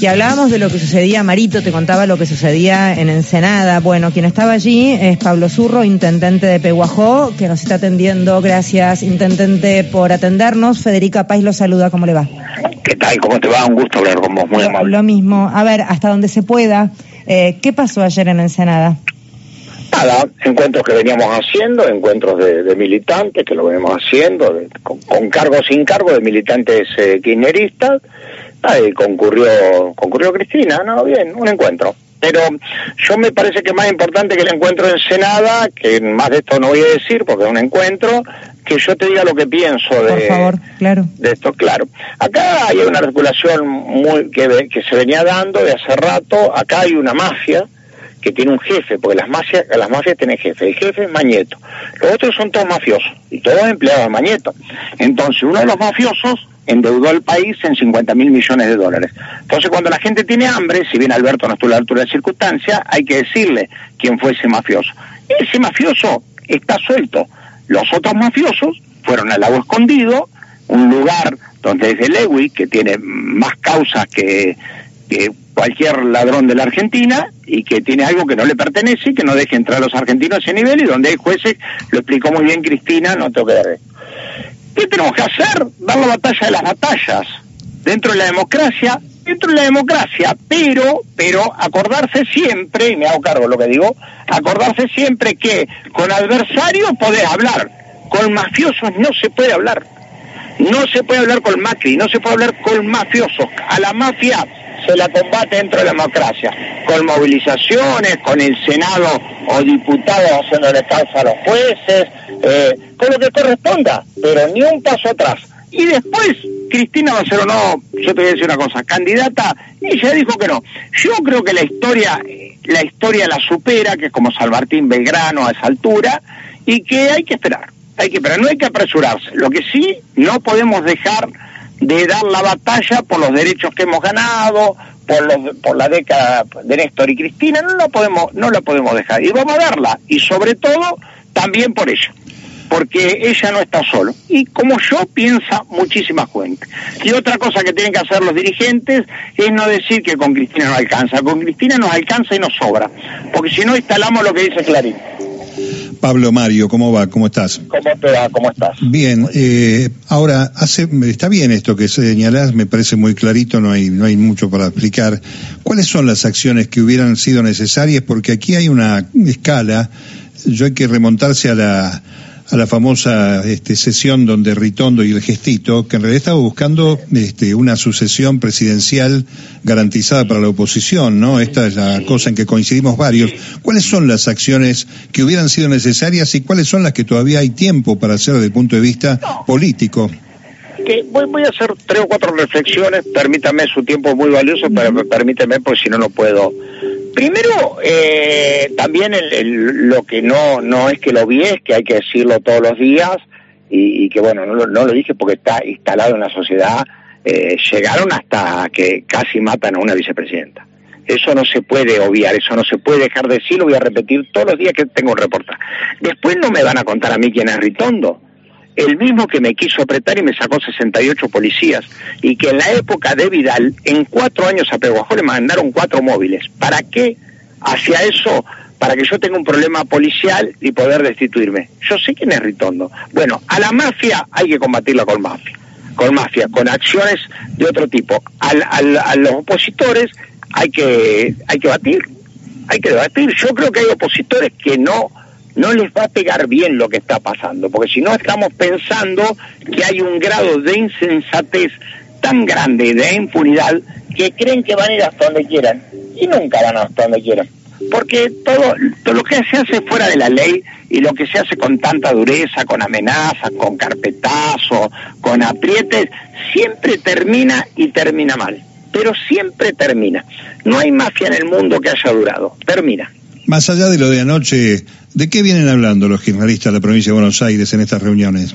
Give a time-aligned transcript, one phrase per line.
[0.00, 3.80] Y hablábamos de lo que sucedía, Marito te contaba lo que sucedía en Ensenada.
[3.80, 8.40] Bueno, quien estaba allí es Pablo Zurro, intendente de Peguajó, que nos está atendiendo.
[8.40, 10.82] Gracias, intendente, por atendernos.
[10.82, 12.26] Federica Pais lo saluda, ¿cómo le va?
[12.82, 13.18] ¿Qué tal?
[13.18, 13.66] ¿Cómo te va?
[13.66, 14.90] Un gusto hablar con vos, muy amable.
[14.90, 15.50] Lo mismo.
[15.52, 16.92] A ver, hasta donde se pueda,
[17.26, 18.96] eh, ¿qué pasó ayer en Ensenada?
[19.92, 25.84] Nada, encuentros que veníamos haciendo, encuentros de, militantes que lo venimos haciendo, con, cargo sin
[25.84, 28.00] cargo de militantes eh, kirchneristas.
[28.62, 31.04] Ahí concurrió, concurrió Cristina, ¿no?
[31.04, 31.94] Bien, un encuentro.
[32.20, 32.40] Pero
[33.08, 36.60] yo me parece que más importante que el encuentro en Senada, que más de esto
[36.60, 38.22] no voy a decir porque es un encuentro,
[38.64, 41.06] que yo te diga lo que pienso de, favor, claro.
[41.16, 41.88] de esto, claro.
[42.18, 46.92] Acá hay una regulación muy que, que se venía dando de hace rato, acá hay
[46.92, 47.64] una mafia,
[48.20, 51.56] que tiene un jefe, porque las mafias, las mafias tienen jefe, el jefe es Mañeto,
[52.00, 54.54] los otros son todos mafiosos y todos empleados de Mañeto.
[54.98, 59.10] Entonces uno de los mafiosos endeudó al país en 50 mil millones de dólares.
[59.40, 62.10] Entonces cuando la gente tiene hambre, si bien Alberto no estuvo a la altura de
[62.10, 63.68] circunstancia, hay que decirle
[63.98, 64.92] quién fue ese mafioso.
[65.28, 67.26] Ese mafioso está suelto.
[67.66, 70.28] Los otros mafiosos fueron al lago escondido,
[70.68, 74.56] un lugar donde es Lewy, que tiene más causas que,
[75.52, 79.24] cualquier ladrón de la Argentina y que tiene algo que no le pertenece y que
[79.24, 81.56] no deje entrar a los argentinos a ese nivel y donde hay jueces,
[81.90, 83.78] lo explicó muy bien Cristina, no tengo que dar.
[84.74, 85.66] ¿Qué tenemos que hacer?
[85.78, 87.26] Dar la batalla de las batallas
[87.82, 93.20] dentro de la democracia, dentro de la democracia, pero, pero acordarse siempre, y me hago
[93.20, 93.96] cargo de lo que digo,
[94.28, 97.70] acordarse siempre que con adversarios podés hablar,
[98.08, 99.86] con mafiosos no se puede hablar.
[100.58, 103.46] No se puede hablar con Macri, no se puede hablar con mafiosos.
[103.66, 104.46] A la mafia
[104.86, 106.52] se la combate dentro de la democracia,
[106.86, 112.06] con movilizaciones, con el Senado o diputados haciéndole caso a los jueces,
[112.42, 115.40] eh, con lo que corresponda, pero ni un paso atrás.
[115.70, 116.36] Y después,
[116.68, 120.12] Cristina va a ser o no, yo te voy a decir una cosa, candidata, ella
[120.12, 120.62] dijo que no.
[120.92, 122.20] Yo creo que la historia,
[122.64, 126.20] la historia la supera, que es como Salvartín Belgrano a esa altura,
[126.66, 129.30] y que hay que esperar, hay que esperar, no hay que apresurarse.
[129.32, 131.28] Lo que sí, no podemos dejar
[131.80, 134.76] de dar la batalla por los derechos que hemos ganado,
[135.06, 138.94] por, los, por la década de Néstor y Cristina, no lo podemos, no la podemos
[138.94, 139.24] dejar.
[139.24, 140.98] Y vamos a darla, y sobre todo
[141.32, 142.12] también por ella,
[142.70, 144.14] porque ella no está solo.
[144.28, 146.66] Y como yo piensa muchísima gente.
[147.04, 149.04] Y otra cosa que tienen que hacer los dirigentes
[149.36, 152.88] es no decir que con Cristina no alcanza, con Cristina nos alcanza y nos sobra,
[153.34, 154.94] porque si no instalamos lo que dice Clarín.
[156.00, 157.08] Pablo Mario, ¿cómo va?
[157.08, 157.60] ¿Cómo estás?
[157.68, 158.28] ¿Cómo te va?
[158.30, 158.78] ¿Cómo estás?
[158.80, 163.90] Bien, eh, ahora, hace, está bien esto que señalás, me parece muy clarito, no hay,
[163.90, 165.20] no hay mucho para explicar.
[165.62, 168.02] ¿Cuáles son las acciones que hubieran sido necesarias?
[168.06, 169.90] Porque aquí hay una escala,
[170.46, 172.02] yo hay que remontarse a la,
[172.50, 176.98] a la famosa este, sesión donde Ritondo y el Gestito, que en realidad estaba buscando
[177.12, 179.24] este, una sucesión presidencial
[179.62, 181.40] garantizada para la oposición, ¿no?
[181.40, 183.32] Esta es la cosa en que coincidimos varios.
[183.62, 187.50] ¿Cuáles son las acciones que hubieran sido necesarias y cuáles son las que todavía hay
[187.50, 190.10] tiempo para hacer desde el punto de vista político?
[191.10, 195.60] voy, voy, a hacer tres o cuatro reflexiones, permítame, su tiempo muy valioso, pero permíteme,
[195.60, 196.52] porque si no, no puedo
[197.14, 201.84] Primero, eh, también el, lo que no no es que lo vi, es que hay
[201.84, 203.16] que decirlo todos los días
[203.68, 206.84] y, que bueno, no, no, lo dije porque está instalado en la sociedad,
[207.24, 210.66] eh, llegaron hasta que casi matan a una vicepresidenta.
[211.06, 213.80] Eso no se puede obviar, eso no se puede dejar de decir, lo voy a
[213.80, 215.60] repetir todos los días que tengo un reportaje.
[216.00, 218.20] Después no me van a contar a mí quién es Ritondo
[218.76, 221.84] el mismo que me quiso apretar y me sacó 68 policías,
[222.22, 226.02] y que en la época de Vidal, en cuatro años a Peguajó le mandaron cuatro
[226.02, 226.46] móviles.
[226.58, 227.16] ¿Para qué
[227.60, 228.44] hacia eso?
[228.78, 231.68] Para que yo tenga un problema policial y poder destituirme.
[231.88, 232.90] Yo sé quién es Ritondo.
[233.12, 235.58] Bueno, a la mafia hay que combatirla con mafia,
[235.94, 237.20] con mafia, con acciones
[237.56, 238.22] de otro tipo.
[238.40, 240.10] a los opositores
[240.52, 242.02] hay que, hay que batir,
[242.68, 243.34] hay que debatir.
[243.36, 245.10] Yo creo que hay opositores que no
[245.56, 249.36] no les va a pegar bien lo que está pasando, porque si no estamos pensando
[249.74, 251.72] que hay un grado de insensatez
[252.20, 253.80] tan grande de impunidad
[254.14, 255.82] que creen que van a ir hasta donde quieran
[256.14, 257.48] y nunca van hasta donde quieran.
[257.90, 261.38] Porque todo, todo lo que se hace fuera de la ley y lo que se
[261.38, 266.10] hace con tanta dureza, con amenazas, con carpetazos, con aprietes,
[266.52, 268.62] siempre termina y termina mal.
[268.92, 270.24] Pero siempre termina.
[270.64, 272.56] No hay mafia en el mundo que haya durado.
[272.66, 273.10] Termina.
[273.50, 277.10] Más allá de lo de anoche, ¿de qué vienen hablando los jornalistas de la provincia
[277.10, 278.54] de Buenos Aires en estas reuniones?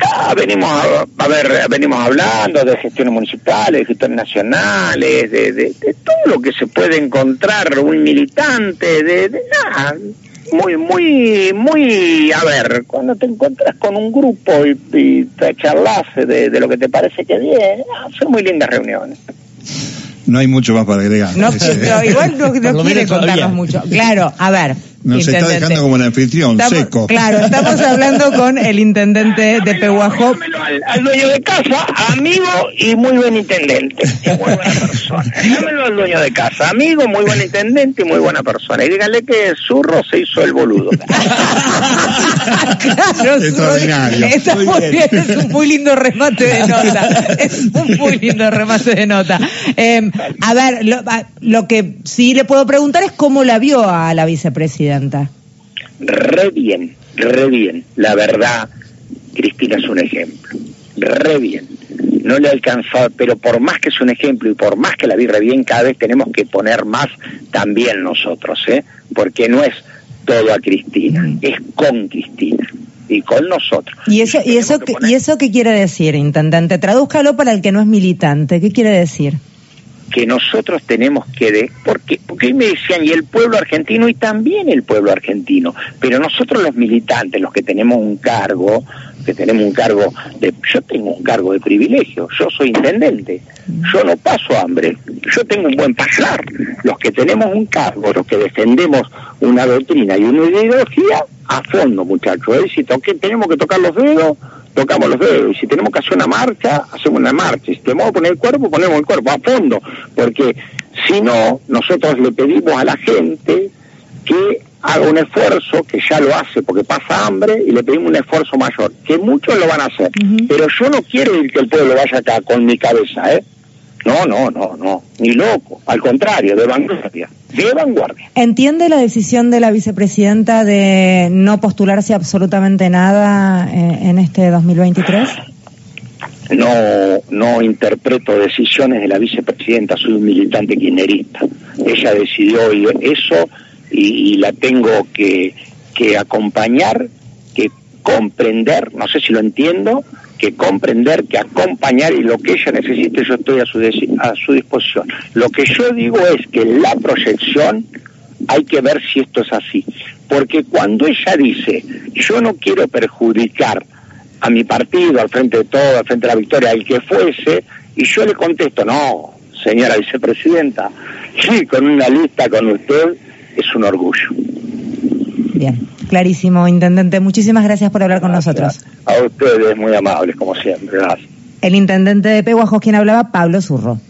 [0.00, 0.70] Ah, venimos
[1.18, 5.74] a, ver, venimos hablando de gestiones municipales, de gestiones nacionales, de,
[6.04, 9.96] todo lo que se puede encontrar un militante, de, nada,
[10.52, 16.48] muy, muy, muy, a ver, cuando te encuentras con un grupo y, te charlas de,
[16.60, 19.18] lo que te parece que bien, ah, son muy lindas reuniones.
[20.30, 21.36] No hay mucho más para agregar.
[21.36, 23.82] No, pero igual no, no quiere contarnos mucho.
[23.90, 24.76] Claro, a ver.
[25.02, 27.06] Nos está dejando como el anfitrión, seco.
[27.06, 30.34] Claro, estamos hablando con el intendente de Pehuajó.
[30.34, 32.44] Al, al, dueño de casa, amigo
[32.76, 34.04] y muy buen intendente.
[34.26, 35.24] muy buena persona.
[35.54, 38.84] Dámelo al dueño de casa, amigo, muy buen intendente y muy buena persona.
[38.84, 40.90] Y díganle que Zurro se hizo el boludo.
[42.80, 44.26] claro, Extraordinario.
[44.26, 45.08] Está muy, muy bien.
[45.12, 47.08] Es un muy lindo remate de nota.
[47.38, 49.40] Es un muy lindo remate de nota.
[49.76, 50.10] Eh,
[50.42, 51.02] a ver, lo,
[51.40, 54.89] lo que sí le puedo preguntar es cómo la vio a la vicepresidenta.
[56.00, 57.84] Re bien, re bien.
[57.96, 58.68] La verdad,
[59.34, 60.58] Cristina es un ejemplo.
[60.96, 61.68] Re bien.
[62.24, 65.06] No le ha alcanzado, pero por más que es un ejemplo y por más que
[65.06, 67.08] la vi re bien, cada vez tenemos que poner más
[67.50, 68.84] también nosotros, ¿eh?
[69.14, 69.74] Porque no es
[70.24, 72.68] todo a Cristina, es con Cristina
[73.08, 73.98] y con nosotros.
[74.06, 76.78] ¿Y eso, y eso, que, ¿y eso qué quiere decir, intendente?
[76.78, 78.60] Tradúzcalo para el que no es militante.
[78.60, 79.34] ¿Qué quiere decir?
[80.10, 84.68] Que nosotros tenemos que de, porque porque me decían y el pueblo argentino y también
[84.68, 88.84] el pueblo argentino pero nosotros los militantes los que tenemos un cargo
[89.24, 93.40] que tenemos un cargo de yo tengo un cargo de privilegio yo soy intendente
[93.92, 94.96] yo no paso hambre
[95.34, 96.44] yo tengo un buen pasar
[96.82, 99.02] los que tenemos un cargo los que defendemos
[99.40, 102.70] una doctrina y una ideología a fondo muchachos ¿eh?
[102.74, 104.36] si toque, tenemos que tocar los dedos
[104.74, 105.56] tocamos los dedos.
[105.56, 107.70] Y si tenemos que hacer una marcha, hacemos una marcha.
[107.70, 109.80] Y si tenemos que poner el cuerpo, ponemos el cuerpo a fondo.
[110.14, 110.56] Porque
[111.06, 113.70] si no, nosotros le pedimos a la gente
[114.24, 118.16] que haga un esfuerzo, que ya lo hace porque pasa hambre, y le pedimos un
[118.16, 120.10] esfuerzo mayor, que muchos lo van a hacer.
[120.48, 123.44] Pero yo no quiero que el pueblo vaya acá con mi cabeza, ¿eh?
[124.04, 128.30] No, no, no, no, ni loco, al contrario, de vanguardia, de vanguardia.
[128.34, 135.28] ¿Entiende la decisión de la vicepresidenta de no postularse absolutamente nada eh, en este 2023?
[136.52, 136.66] No,
[137.30, 141.40] no interpreto decisiones de la vicepresidenta, soy un militante kirchnerista.
[141.86, 142.70] Ella decidió
[143.00, 143.48] eso
[143.90, 145.54] y, y la tengo que,
[145.94, 147.06] que acompañar,
[147.54, 147.70] que
[148.02, 150.02] comprender, no sé si lo entiendo,
[150.40, 153.78] que comprender, que acompañar y lo que ella necesite yo estoy a su,
[154.18, 155.06] a su disposición.
[155.34, 157.86] Lo que yo digo es que la proyección
[158.48, 159.84] hay que ver si esto es así.
[160.28, 161.84] Porque cuando ella dice,
[162.14, 163.84] yo no quiero perjudicar
[164.40, 167.64] a mi partido, al frente de todo, al frente de la victoria, al que fuese,
[167.96, 170.90] y yo le contesto, no, señora vicepresidenta,
[171.38, 173.14] sí, con una lista con usted
[173.56, 174.28] es un orgullo.
[175.54, 175.78] Bien.
[176.10, 177.20] Clarísimo, intendente.
[177.20, 178.84] Muchísimas gracias por hablar con nosotros.
[179.06, 180.98] A ustedes, muy amables, como siempre.
[180.98, 181.30] Gracias.
[181.62, 184.00] El intendente de Peguajos, quien hablaba, Pablo Zurro.